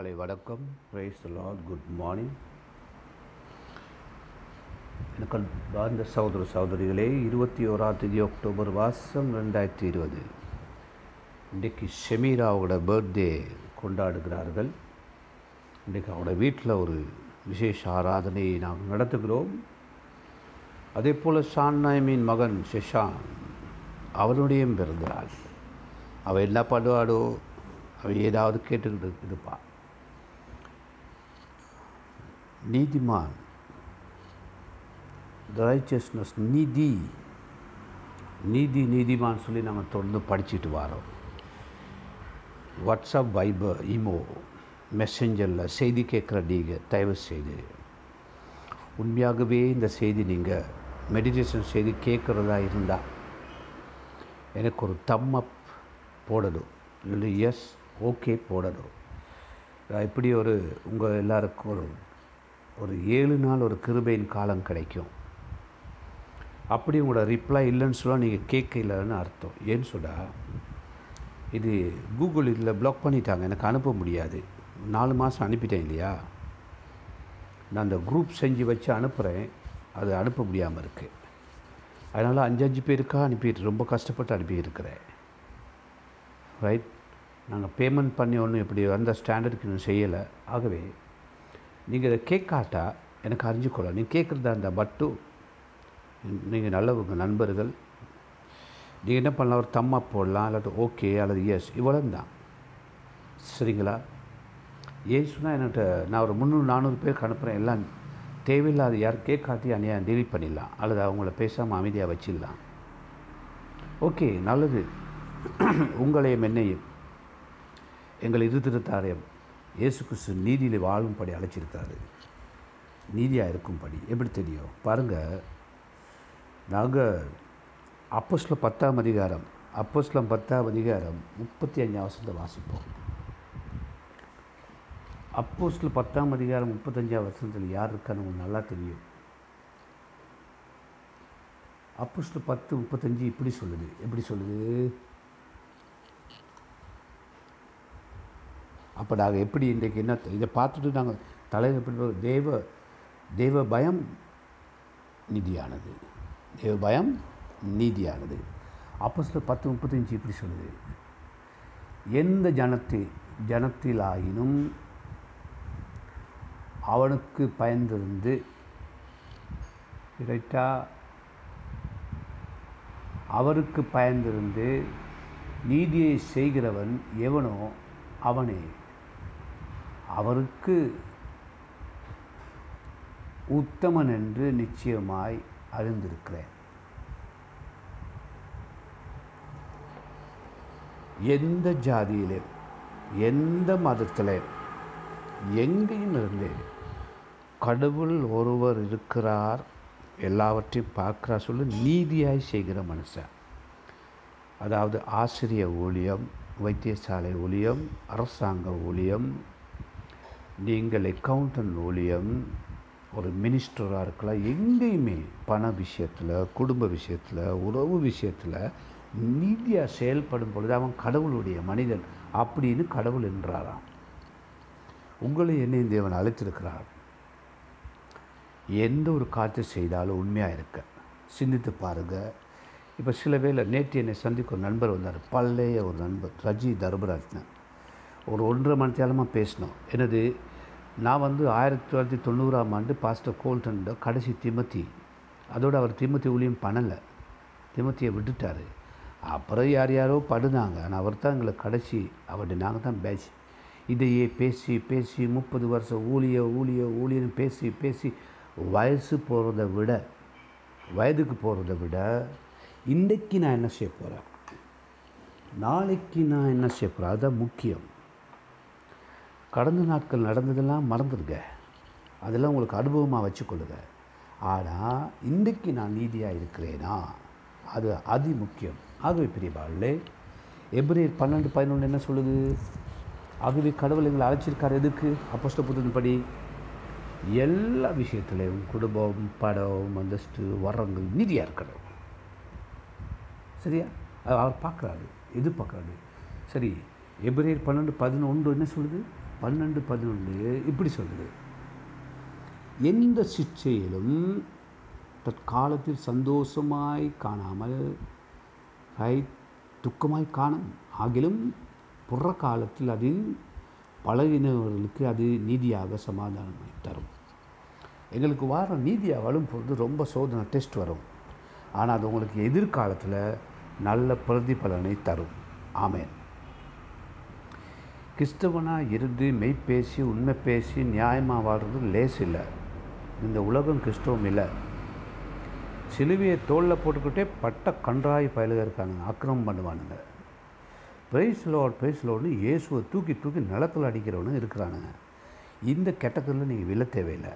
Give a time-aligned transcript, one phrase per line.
[0.00, 0.62] காலை வணக்கம்.
[0.90, 2.30] Price Lord good morning
[5.16, 5.38] எனக்கு
[5.74, 10.22] வாழ்ந்த சகோதர சகோதரிகளே இருபத்தி ஓராம் தேதி அக்டோபர் மாதம் ரெண்டாயிரத்தி இருபது.
[11.54, 13.28] இன்றைக்கு ஷெமீராவோட பர்த்டே
[13.82, 14.70] கொண்டாடுகிறார்கள்.
[15.86, 16.98] இன்றைக்கு அவங்களோட வீட்டில் ஒரு
[17.52, 19.54] விசேஷ ஆராதனையை நாங்கள் நடத்துகிறோம்.
[21.00, 23.18] அதே போல் ஷான்னாயமின் மகன் ஷெஷான்
[24.24, 25.34] அவனுடையும் பிறந்தாள்
[26.30, 27.22] அவள் என்ன பண்ணுவாடோ
[28.02, 29.68] அவள் ஏதாவது கேட்டுக்கிட்டு இருப்பாள்
[32.72, 33.34] நீதிமான்.
[35.56, 37.00] ரைச்சியஸ்னஸ் நீதி.
[38.44, 41.08] நீதி நீதிமான் சொல்லி நம்ம தொடர்ந்து படிச்சுட்டு வரோம்.
[42.86, 44.22] வாட்ஸ்அப் வைபர் இமோ
[44.98, 47.64] மெசஞ்சரில் செய்தி கேட்குற நீங்கள் தயவு செய்து.
[48.96, 50.64] உண்மையாகவே இந்த செய்தி நீங்கள்
[51.12, 53.18] மெடிடேஷன் செய்தி கேட்குறதா இருந்தால்
[54.54, 55.58] எனக்கு ஒரு தம் அப்
[56.28, 56.70] போடணும்.
[57.04, 58.92] இல்லை எஸ் ஓகே போடணும்.
[59.90, 61.88] நான் இப்படி ஒரு உங்கள் எல்லாருக்கும் ஒரு
[62.82, 65.10] ஒரு ஏழு நாள் ஒரு கிருபையின் காலம் கிடைக்கும்.
[66.74, 69.56] அப்படி உங்களோட ரிப்ளை இல்லைன்னு சொன்னால் நீங்கள் கேட்கலன்னு அர்த்தம்.
[69.66, 70.28] ஏன்னு சொன்னால்
[71.58, 71.72] இது
[72.18, 73.42] கூகுள் இதில் பிளாக் பண்ணிட்டாங்க.
[73.48, 74.40] எனக்கு அனுப்ப முடியாது.
[74.96, 76.12] நாலு மாதம் அனுப்பிட்டேன் இல்லையா?
[77.72, 79.44] நான் அந்த குரூப் செஞ்சு வச்சு அனுப்புகிறேன்
[79.98, 81.16] அது அனுப்ப முடியாமல் இருக்குது
[82.12, 85.02] அதனால் அஞ்சஞ்சு பேருக்கா பேருக்காக அனுப்பிட்டு ரொம்ப கஷ்டப்பட்டு அனுப்பியிருக்கிறேன்
[86.60, 86.88] ரைட்
[87.48, 90.22] நாங்கள் பேமெண்ட் பண்ணி ஒன்றும் இப்படி அந்த ஸ்டாண்டர்டுக்கு இன்னும் செய்யலை.
[90.46, 90.80] ஆகவே
[91.90, 95.18] நீங்கள் இதை கேட்காட்டா எனக்கு அறிஞ்சுக்கொள்ள நீங்கள் கேட்குறதா இருந்தால் மட்டும்
[96.52, 97.70] நீங்கள் நல்லவங்க நண்பர்கள்
[99.04, 99.60] நீங்கள் என்ன பண்ணலாம்?
[99.62, 102.30] ஒரு தம்மா போடலாம் இல்லாட்டி ஓகே அல்லது எஸ் இவ்வளோ தான்
[103.50, 103.94] சரிங்களா?
[105.08, 107.84] ஏசுனா என்கிட்ட நான் ஒரு முந்நூறு நானூறு பேருக்கு அனுப்புகிறேன் எல்லாம்
[108.44, 110.72] தேவையில்லாத யார் கேட்காட்டி அநியாயம் டெலிட் பண்ணிடலாம்.
[110.78, 112.58] அல்லது அவங்கள பேசாமல் அமைதியாக வச்சிடலாம்.
[114.00, 114.82] ஓகே நல்லது.
[116.04, 116.84] உங்களையும் என்னையும்
[118.20, 119.22] எங்கள் இருதிருத்தாரையும்
[119.78, 121.96] இயேசு கிறிஸ்து நீதியில் வாழும்படி அழைச்சிருக்காரு
[123.14, 123.98] நீதியாக இருக்கும்படி.
[124.08, 124.70] எப்படி தெரியும்?
[124.82, 125.40] பாருங்கள்
[126.68, 127.26] நாங்கள்
[128.10, 132.86] அப்போஸ்ல பத்தாம் அதிகாரம் அப்போஸ்லம் பத்தாம் அதிகாரம் முப்பத்தி அஞ்சாம் வருஷத்தை வாசிப்போம்.
[135.40, 139.08] அப்போஸ்ல பத்தாம் அதிகாரம் முப்பத்தஞ்சாம் வருஷத்தில் யார் இருக்கான்னு உங்களுக்கு நல்லா தெரியும்.
[141.98, 143.88] அப்போஸ்ல பத்து முப்பத்தஞ்சு இப்படி சொல்லுது.
[144.00, 144.92] எப்படி சொல்லுது?
[149.00, 151.20] அப்போ நாங்கள் எப்படி இன்றைக்கு என்ன இதை பார்த்துட்டு நாங்கள்
[151.52, 152.60] தலையில் எப்படி தேவ
[153.36, 154.00] தேவ பயம்
[155.34, 155.90] நிதியானது.
[156.60, 157.10] தெய்வ பயம்
[157.78, 158.36] நீதியானது.
[158.98, 160.68] அப்போ சில பத்து முப்பத்தஞ்சு இப்படி சொல்லுது.
[162.20, 163.00] எந்த ஜனத்தை
[163.48, 164.56] ஜனத்திலாயினும்
[166.94, 168.32] அவனுக்கு பயந்திருந்து
[170.22, 170.66] இறைட்டா
[173.38, 174.68] அவருக்கு பயந்திருந்து
[175.64, 177.56] நீதியை செய்கிறவன் எவனோ
[178.28, 178.60] அவனே.
[180.16, 180.76] அவருக்கு
[183.58, 185.38] உத்தமன் என்று நிச்சயமாய்
[185.78, 186.50] அறிந்திருக்கிறேன்.
[191.22, 192.40] எந்த ஜாதியிலே
[193.18, 194.36] எந்த மதத்தில்
[195.54, 196.50] எங்கேயும் இருந்து
[197.58, 199.60] கடவுள் ஒருவர் இருக்கிறார்
[200.20, 203.30] எல்லாவற்றையும் பார்க்குறா சொல்லி நீதியாய் செய்கிற மனுஷன்.
[204.60, 206.24] அதாவது ஆசிரிய ஊழியம்
[206.64, 209.28] வைத்தியசாலை ஊழியம் அரசாங்க ஊழியம்
[210.66, 212.30] நீங்கள் அக்கௌண்டன்ட் ஊழியம்
[213.18, 214.40] ஒரு மினிஸ்டராக இருக்கலாம்.
[214.52, 215.18] எங்கேயுமே
[215.50, 218.58] பண விஷயத்தில் குடும்ப விஷயத்தில் உறவு விஷயத்தில்
[219.38, 222.04] நீதியாக செயல்படும் பொழுது அவன் கடவுளுடைய மனிதன்
[222.42, 223.84] அப்படின்னு கடவுள் என்றாராம்.
[225.26, 226.86] உங்களை என்னை தேவன் அழைத்திருக்கிறார்.
[228.86, 230.78] எந்த ஒரு காற்று செய்தாலும் உண்மையாக இருக்க.
[231.38, 232.30] சிந்தித்து பாருங்கள்
[232.98, 235.18] இப்போ சில வேளை நேற்று என்னை சந்திக்க ஒரு நண்பர் வந்தார்.
[235.34, 237.50] பழைய ஒரு நண்பர் ரஜி தர்பராஜ்னன்
[238.26, 239.76] ஒரு ஒன்றரை மணி நேரமாக பேசினோம்.
[239.92, 240.20] எனது
[240.98, 244.84] நான் வந்து ஆயிரத்தி தொள்ளாயிரத்தி தொண்ணூறாம் ஆண்டு பாஸ்டர் கோல்டனோட கடைசி திமத்தி.
[245.54, 246.98] அதோடு அவர் திமுத்தி ஊழியம் பண்ணலை.
[247.76, 248.64] திமுத்தியை விட்டுட்டார்.
[249.20, 250.82] அப்புறம் யார் யாரோ படுனாங்க.
[250.84, 253.26] ஆனால் அவர் தான் எங்களை கடைசி அவர்கிட்ட நாங்கள் தான் பேட்ச்
[253.86, 258.12] இதையே பேசி பேசி முப்பது வருஷம் ஊழிய ஊழிய ஊழியன்னு பேசி பேசி
[258.70, 260.06] வயசு போகிறத விட
[260.94, 262.26] வயதுக்கு போகிறத விட
[262.86, 264.26] இன்றைக்கு நான் என்ன செய்ய போகிறேன்
[265.58, 267.89] நாளைக்கு நான் என்ன செய்ய போகிறேன் அதுதான் முக்கியம்.
[269.50, 271.36] கடந்த நாட்கள் நடந்ததெல்லாம் மறந்துடுங்க.
[272.20, 273.76] அதெல்லாம் உங்களுக்கு அனுபவமாக வச்சுக்கொள்ளுங்க.
[274.40, 276.96] ஆனால் இன்றைக்கு நான் நீதியாக இருக்கிறேனா?
[277.74, 279.92] அது அதி முக்கியம் ஆகவே பிரியபாளே
[280.72, 282.54] எப்ரேர் பன்னெண்டு பதினொன்று என்ன சொல்லுது?
[283.40, 285.08] ஆகவே கடவுள் எங்களை அழைச்சிருக்கார் எதுக்கு?
[285.34, 286.22] அப்போஸ்ட புத்தகப்படி
[287.32, 291.86] எல்லா விஷயத்துலையும் குடும்பம் படம் அந்தஸ்து வரங்கள் நீதியாக இருக்கணும்.
[293.56, 293.84] சரியா?
[294.24, 295.06] அவர் பார்க்குறாரு
[295.38, 295.94] எதிர்பார்க்குறாரு.
[296.46, 296.76] சரி
[297.24, 299.00] எபிரேயர் பன்னெண்டு பதினொன்று என்ன சொல்லுது?
[299.42, 301.26] பன்னெண்டு பதினொன்று இப்படி சொல்லுது.
[302.82, 304.44] எந்த சிற்சையிலும்
[305.24, 307.96] தற்காலத்தில் சந்தோஷமாய் காணாமல்
[308.98, 309.24] கை
[309.84, 310.66] துக்கமாய் காணும்.
[310.98, 311.40] ஆகிலும்
[312.08, 313.10] புற காலத்தில் அது
[314.04, 317.10] பழகினவர்களுக்கு அது நீதியாக சமாதானமாய் தரும்.
[318.10, 321.02] எங்களுக்கு வார நீதியாக வரும் பொழுது ரொம்ப சோதனை டெஸ்ட் வரும்.
[321.72, 323.36] ஆனால் அது உங்களுக்கு எதிர்காலத்தில்
[323.80, 325.34] நல்ல பிரதிபலனை தரும்.
[325.74, 326.10] ஆமேன்.
[328.20, 332.40] கிறிஸ்தவனாக இருந்து மெய்ப்பேசி உண்மை பேசி நியாயமாக வாழ்கிறது லேஸ் இல்லை.
[333.26, 334.44] இந்த உலகம் கிறிஸ்தவம் இல்லை.
[335.94, 338.96] சிலுவையை தோளில் போட்டுக்கிட்டே பட்ட கன்றாய் பயலுக இருக்காங்க.
[339.10, 339.96] அக்கிரமம் பண்ணுவானுங்க.
[341.12, 344.90] பிரைஸ் லோட் பிரைஸ் லோட்னு இயேசுவை தூக்கி தூக்கி நிலத்தில் அடிக்கிறவனு இருக்கிறானுங்க.
[345.74, 347.32] இந்த கெட்டத்தில் நீங்கள் விழ தேவையில்லை.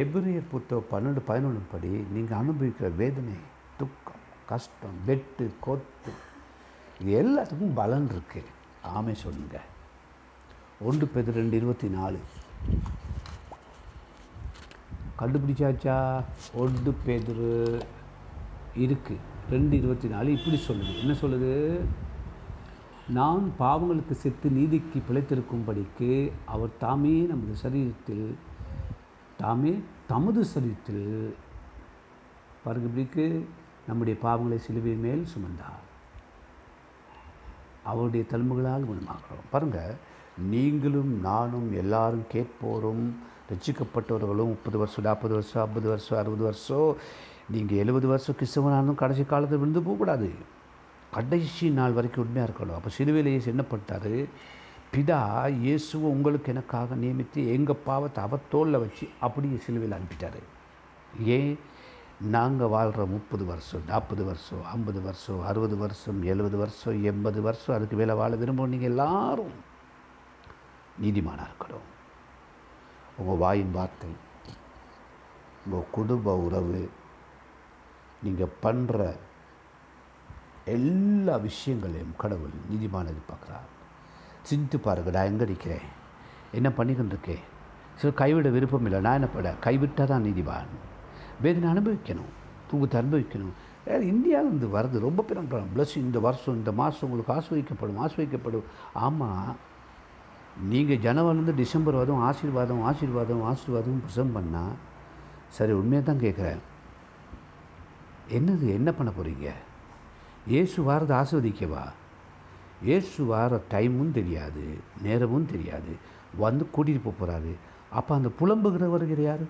[0.00, 3.38] எபிரியர் புத்தகம் பன்னெண்டு பதினொன்று படி நீங்கள் அனுபவிக்கிற வேதனை
[3.80, 6.12] துக்கம் கஷ்டம் வெட்டு கொத்து
[7.00, 8.52] இது எல்லாத்துக்கும் பலன் இருக்குது
[8.96, 9.66] ஆமே சொல்லுங்கள்
[10.80, 12.18] ஒன்று பேர் ரெண்டு இருபத்தி நாலு.
[15.18, 16.24] கண்டுபிடிச்சாச்சா?
[16.54, 17.82] ஒன்று பேதுரு
[18.78, 19.16] இருக்குது
[19.50, 20.32] ரெண்டு இருபத்தி நாலு.
[20.32, 20.98] இப்படி சொல்லுது.
[20.98, 21.78] என்ன சொல்லுது?
[23.08, 28.34] நான் பாவங்களுக்கு செத்து நீதிக்கு பிழைத்திருக்கும்படிக்கு அவர் தாமே நமது சரீரத்தில்
[29.36, 31.34] தாமே தமது சரீரத்தில்
[32.64, 33.44] பாருங்க இப்படிக்கு
[33.86, 35.84] நம்முடைய பாவங்களை சிலுவை மேல் சுமந்தார்.
[37.84, 39.44] அவருடைய தழும்புகளால் குணமாகிறோம்.
[39.50, 39.94] பாருங்கள்
[40.38, 43.10] நீங்களும் நானும் எல்லாரும் கேட்போரும்.
[43.50, 46.96] ரசிக்கப்பட்டவர்களும் முப்பது வருஷம் நாற்பது வருஷம் ஐம்பது வருஷம் அறுபது வருஷம்.
[47.50, 50.30] நீங்கள் எழுபது வருஷம் கிறிஸ்தவனானும் கடைசி காலத்தில் விழுந்து போகக்கூடாது.
[51.10, 52.74] கடைசி நாள் வரைக்கும் உண்மையாக இருக்கணும்.
[52.74, 54.24] அப்போ சிலுவையில் இயேசு என்ன பண்ணிட்டாரு?
[54.94, 60.42] பிதா இயேசுவை உங்களுக்கு எனக்காக நியமித்து எங்கள் பாவத்தை அவர் தோளில் வச்சு அப்படியே சிலுவையில் அனுப்பிட்டார்.
[61.24, 61.58] ஏன்?
[62.20, 67.96] நாங்கள் வாழ்கிற முப்பது வருஷம் நாற்பது வருஷம் ஐம்பது வருஷம் அறுபது வருஷம் எழுபது வருஷம் எண்பது வருஷம் அதுக்கு
[67.96, 69.74] மேலே வாழ விரும்புவோம் நீங்கள் எல்லாரும்.
[71.02, 71.86] நீதிமானாக இருக்கணும்
[73.18, 74.10] உங்கள் வாயின் வார்த்தை
[75.64, 76.80] உங்கள் குடும்ப உறவு
[78.24, 79.16] நீங்கள் பண்ணுற
[80.74, 83.68] எல்லா விஷயங்களையும் கடவுள் நீதிமான எதிர்பார்க்குறார்.
[84.42, 85.86] சிந்தித்து பாருங்க நான் எங்கே நிற்கிறேன்
[86.58, 87.44] என்ன பண்ணிக்கிட்டு இருக்கேன்
[88.00, 90.72] சில கைவிட விருப்பம் இல்லை நான் என்ன பட கைவிட்டால் தான் நீதிவான்
[91.44, 92.32] வேதனை அனுபவிக்கணும்
[92.68, 93.54] தூக்கத்தை அனுபவிக்கணும்.
[93.84, 98.66] வேறு இந்தியாவிலேருந்து வர்றது ரொம்ப பெரும் ப்ளஸ் இந்த வருஷம் இந்த மாதம் உங்களுக்கு ஆஸ்வதிக்கப்படும் ஆஸ்வதிக்கப்படும்
[99.06, 99.56] ஆமாம்
[100.62, 104.74] நீங்கள் ஜனவரிலேருந்து டிசம்பர் வரும் ஆசீர்வாதம் ஆசீர்வாதம் ஆசீர்வாதம் பிரசம் பண்ணால்
[105.48, 106.58] சரி உண்மையாக தான் கேட்குறேன்.
[108.30, 109.48] என்னது என்ன பண்ண போகிறீங்க
[110.46, 111.84] ஏசு வாரதை ஆஸ்வதிக்கவா?
[112.84, 115.96] ஏசு வார டைமும் தெரியாது நேரமும் தெரியாது.
[116.36, 117.52] வந்து கூட்டிகிட்டு போக போகிறாரு
[117.90, 119.44] அப்போ அந்த புலம்புகிறவர்கள் யார்?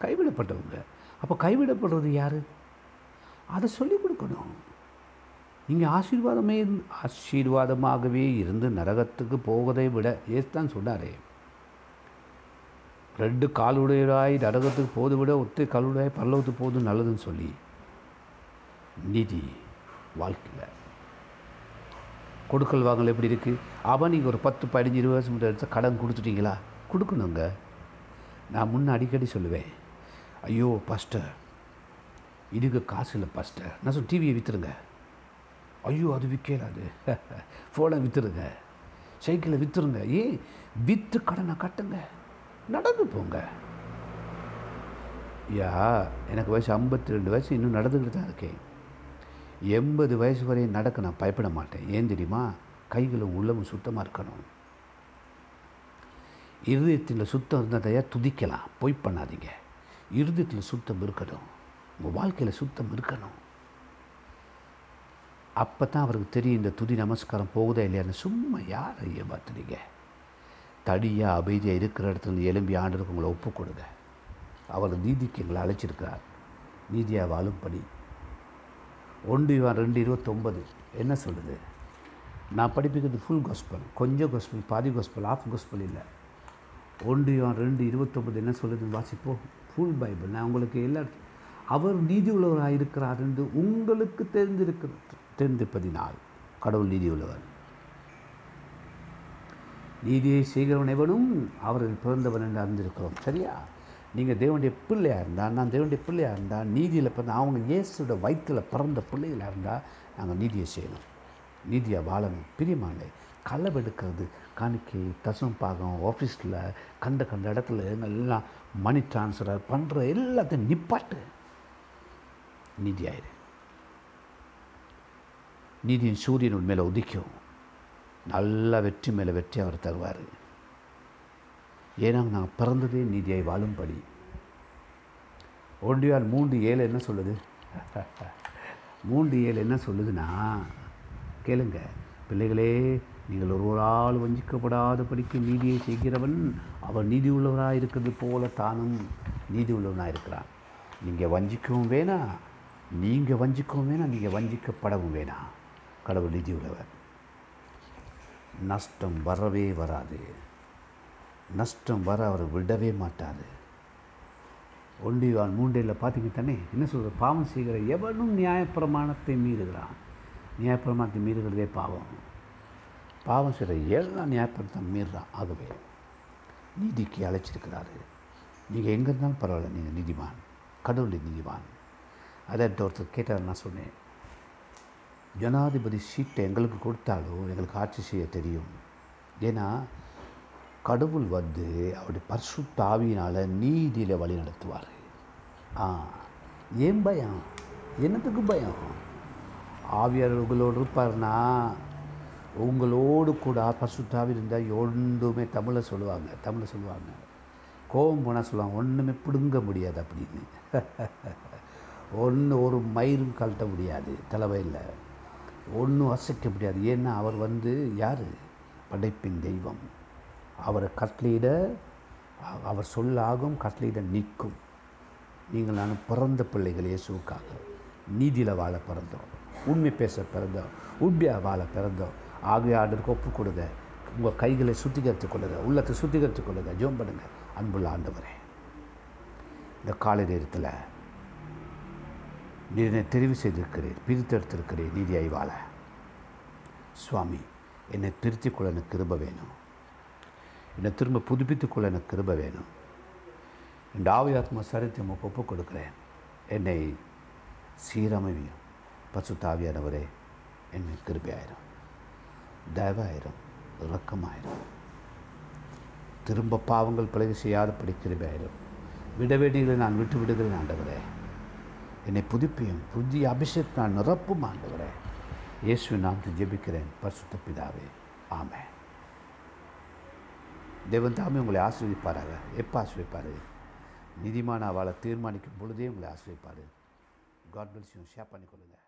[0.00, 0.78] கைவிடப்பட்டவங்க.
[1.22, 2.38] அப்போ கைவிடப்படுறது யார்?
[3.46, 4.52] அதை சொல்லிக் கொடுக்கணும்.
[5.68, 6.56] நீங்கள் ஆசீர்வாதமே
[7.04, 11.10] ஆசீர்வாதமாகவே இருந்து நரகத்துக்கு போவதை விட ஏசு தான் சொன்னாரே.
[13.22, 17.50] ரெண்டு காலுடையராய் நரகத்துக்கு போது விட ஒத்தை காலுடையாய் பல்லவத்துக்கு போது நல்லதுன்னு சொல்லி
[19.14, 19.42] நீதி
[20.22, 20.74] வாழ்க்கையில்.
[22.50, 23.62] கொடுக்கல் வாங்கல் எப்படி இருக்குது
[23.92, 26.54] அவன் நீங்கள் ஒரு பத்து பதினஞ்சு இருபது வருஷம் எடுத்து கடன் கொடுத்துட்டீங்களா?
[26.92, 27.42] கொடுக்கணுங்க.
[28.54, 29.70] நான் முன்ன அடிக்கடி சொல்லுவேன்
[30.48, 31.30] ஐயோ பஸ்டர்
[32.58, 34.70] இதுக்கு காசு இல்லை பஸ்டர் நான் சொல் டிவியை விற்றுருங்க
[35.82, 36.90] ஐயோ அது விற்கல அது.
[37.76, 38.48] ஃபோனை விற்றுருங்க
[39.18, 40.40] சைக்கிளை விற்றுருங்க ஏய்
[40.84, 41.96] விற்று கடனை கட்டுங்க.
[42.68, 43.48] நடந்து போங்க.
[45.54, 48.56] யா எனக்கு வயசு ஐம்பத்தி ரெண்டு வயசு இன்னும் நடந்துக்கிட்டு தான் இருக்கேன்.
[49.62, 51.88] எண்பது வயசு வரையும் நடக்க நான் பயப்பட மாட்டேன்.
[51.88, 52.50] ஏன் தெரியுமா?
[52.88, 54.46] கைகளும் உள்ளமும் சுத்தமாக இருக்கணும்.
[56.64, 58.66] இருதயத்தில் சுத்தம் இருந்ததையா துதிக்கலாம்.
[58.78, 59.46] பொய் பண்ணாதீங்க.
[60.12, 61.46] இருதயத்தில் சுத்தம் இருக்கணும்.
[61.98, 63.47] உங்கள் வாழ்க்கையில் சுத்தம் இருக்கணும்.
[65.62, 68.22] அப்போ தான் அவருக்கு தெரியும் இந்த துதி நமஸ்காரம் போகுதா இல்லையான்னு.
[68.24, 69.76] சும்மா யாரை ஏமாத்துறீங்க
[70.88, 73.84] தடியாக அமைதியாக இருக்கிற இடத்துல எலும்பி ஆண்டருக்கு உங்களை ஒப்பு கொடுங்க.
[74.76, 76.22] அவர் நீதிக்கு எங்களை அழைச்சிருக்கிறார்.
[76.94, 77.80] நீதியாக வாழும்படி
[79.32, 80.60] ஒன்று இவன் ரெண்டு இருபத்தொம்பது
[81.02, 81.54] என்ன சொல்லுது?
[82.56, 86.04] நான் படிப்பிக்கிறது ஃபுல் கோஸ்பல் கொஞ்சம் கோஸ்பல் பாதி கோஸ்பல் ஆஃப் கோஸ்பல் இல்லை.
[87.10, 89.40] ஒன்று இவன் ரெண்டு இருபத்தொம்பது என்ன சொல்லுதுன்னு வாசிப்போம்?
[89.70, 91.02] ஃபுல் பைபிள் நான் உங்களுக்கு எல்லா
[91.76, 96.16] அவர் நீதி உள்ளவராக இருக்கிறார் என்று உங்களுக்கு தெரிஞ்சிருக்கிறது திருந்திப்பதினால்
[96.60, 97.44] கடவுள் நீதி உள்ளவர்
[100.02, 103.16] நீதியை செய்கிறவன் எவனும் அவர்கள் பிறந்தவன் என்று அறிந்திருக்கிறோம்.
[103.20, 103.54] சரியா?
[104.14, 109.50] நீங்கள் தேவனுடைய பிள்ளையாக இருந்தால் நான் தேவனுடைய பிள்ளையாக இருந்தால் நீதியில் பிறந்த அவங்க இயேசுட வயிற்றில் பிறந்த பிள்ளைகளாக
[109.50, 109.82] இருந்தால்
[110.18, 111.06] நாங்கள் நீதியை செய்யணும்.
[111.64, 112.46] நீதியை வாழணும்.
[112.58, 113.08] பிரியமானே
[113.50, 116.60] களவெடுக்கிறது காணிக்கை தசம் பாகம் ஆஃபீஸில்
[117.00, 118.42] கண்ட கண்ட இடத்துல எல்லாம்
[118.82, 121.18] மணி டிரான்ஸ்ஃபர் பண்ணுற எல்லாத்தையும் நிப்பாட்டு.
[122.84, 123.30] நீதியாயிரு.
[125.88, 127.30] நீதியின் சூரியன் உன் மேலே உதிக்கும்.
[128.26, 130.22] நல்ல வெற்றி மேலே வெற்றி அவர் தருவார்.
[132.00, 133.98] ஏன்னா நாங்கள் பிறந்ததே நீதியை வாழும்படி.
[135.82, 137.34] ஒன்றியால் மூன்று ஏழு என்ன சொல்லுது?
[139.04, 140.26] மூன்று ஏழு என்ன சொல்லுதுன்னா
[141.46, 141.78] கேளுங்க.
[142.28, 146.36] பிள்ளைகளே நீங்கள் ஒருவரால் வஞ்சிக்கப்படாத படிக்கும் நீதியை செய்கிறவன்
[146.80, 148.96] அவன் நீதி உள்ளவராக இருக்கிறது போல தானும்
[149.50, 150.48] நீதி உள்ளவனாக இருக்கிறான்.
[151.04, 152.34] நீங்கள் வஞ்சிக்கவும் வேணாம்
[153.04, 155.48] நீங்கள் வஞ்சிக்கவும் வேணாம் நீங்கள் வஞ்சிக்கப்படவும் வேணாம்.
[156.08, 156.90] கடவுள் நிதி உள்ளவர்
[158.70, 160.18] நஷ்டம் வரவே வராது.
[161.56, 163.44] நஷ்டம் வர அவர் விடவே மாட்டார்.
[165.08, 166.56] ஒண்டிவான் மூண்டையில் பார்த்தீங்க தானே?
[166.72, 169.94] என்ன சொல்கிறது பாவம் செய்கிற எவனும் நியாயப்பிரமாணத்தை மீறுகிறான்.
[170.60, 172.08] நியாயப்பிரமாணத்தை மீறுகிறதே பாவம்.
[173.24, 175.30] பாவம் செய்கிற எல்லாம் நியாயப்பிரமாணத்தை மீறுறான்?
[175.32, 175.68] ஆகவே
[176.78, 177.96] நீதிக்கு அழைச்சிருக்கிறாரு.
[178.70, 180.36] நீங்கள் எங்கே இருந்தாலும் பரவாயில்ல நீங்கள் நீதிமான்.
[180.82, 181.66] கடவுளின் நீதிமான்.
[182.48, 183.94] அதை ஒருத்தர் கேட்டார் நான் சொன்னேன்.
[185.40, 188.68] ஜனாதிபதி சீட்டை எங்களுக்கு கொடுத்தாலும் எங்களுக்கு ஆட்சி செய்ய தெரியும்.
[189.40, 189.80] ஏன்னா
[190.82, 194.88] கடவுள் வந்து அவருடைய பர்சு ஆவியினால் நீதியில் வழி நடத்துவார்.
[195.76, 196.04] ஆ
[196.76, 197.38] ஏன் பயம்?
[198.00, 198.96] என்னத்துக்கு பயம்?
[199.92, 201.70] ஆவியார் உங்களோடு இருப்பார்னா
[202.56, 207.10] உங்களோடு கூட பசுத்தாவி இருந்தால் ஒன்றுமே தமிழை சொல்லுவாங்க தமிழை சொல்லுவாங்க.
[207.88, 210.72] கோபம் போனால் சொல்லுவாங்க ஒன்றுமே பிடுங்க முடியாது அப்படின்னு.
[212.16, 215.06] ஒன்று ஒரு மயிரும் கழட்ட முடியாது தலைவையில்
[215.74, 216.78] ஒன்றும் அசைக்க முடியாது.
[216.80, 218.46] ஏன்னா அவர் வந்து யார்?
[218.90, 219.78] படைப்பின் தெய்வம்.
[220.64, 221.68] அவரை கட்டளையிட
[222.64, 224.52] அவர் சொல்லாகும் கட்டளையிட நிற்கும்.
[225.50, 227.48] நீங்கள் நான் பிறந்த பிள்ளைகள் இயேசுக்காக
[228.18, 229.26] நீதியில் வாழ பிறந்தோம்.
[229.66, 230.70] உண்மை பேச பிறந்தோம்.
[230.98, 232.14] உண்மையாக வாழ பிறந்தோம்.
[232.42, 233.66] ஆகிய ஆண்டருக்கு ஒப்பு கொடுங்க.
[234.16, 235.56] உங்கள் கைகளை சுத்திகரித்துக் கொள்ளுங்க.
[235.56, 236.82] உள்ளத்தை சுத்திகரித்துக் கொள்ளுங்க.
[236.82, 238.36] ஜோம் பண்ணுங்கள் அன்புள்ள ஆண்டவரே
[239.80, 240.66] இந்த காலை நேரத்தில்
[242.74, 245.52] என்னை தெரிவு செய்திருக்கிறீர் பிரித்தெடுத்திருக்கிறீர் நீதி வாழ
[246.92, 247.38] சுவாமி
[247.90, 249.56] என்னை திருத்திக் கொள்ள எனக்கு கிருப வேணும்.
[250.76, 252.76] என்னை திரும்ப புதுப்பித்துக் கொள்ள எனக்கு கிருப வேணும்.
[253.96, 255.90] என் ஆவியாத்மா சரித்தை ஒப்புக் கொடுக்கிறேன்
[256.48, 256.96] என்னை
[257.76, 258.56] சீரமைவியும்.
[259.12, 260.06] பசு தாவியானவரே
[260.72, 261.64] என்னை கிருபையாயிரும்.
[262.74, 263.38] தயவாயிரும்
[263.82, 264.62] இரக்கமாயிரும்.
[266.24, 268.16] திரும்ப பாவங்கள் பிழகு செய்யாதபடி விட
[269.20, 271.16] விடவேடிகளை நான் விட்டு விடுகிறேன் ஆண்டவரே.
[272.08, 274.90] என்னை புதுப்பியும் புதிய அபிஷேக் நான் நிரப்பும் ஆண்டவரே.
[275.66, 277.86] இயேசு நாம் ஜெபிக்கிறேன் பரிசுத்த பிதாவே.
[278.38, 278.62] ஆமே
[280.92, 283.32] தேவன் தாமே உங்களை ஆசிரியப்பாராக எப்போ ஆசிரியப்பார்
[284.24, 286.62] நிதிமான அவளை தீர்மானிக்கும் பொழுதே உங்களை ஆசிரியப்பார்
[287.54, 288.87] காட் பில்ஸ் ஷேர் பண்ணிக்கொள்ளுங்கள்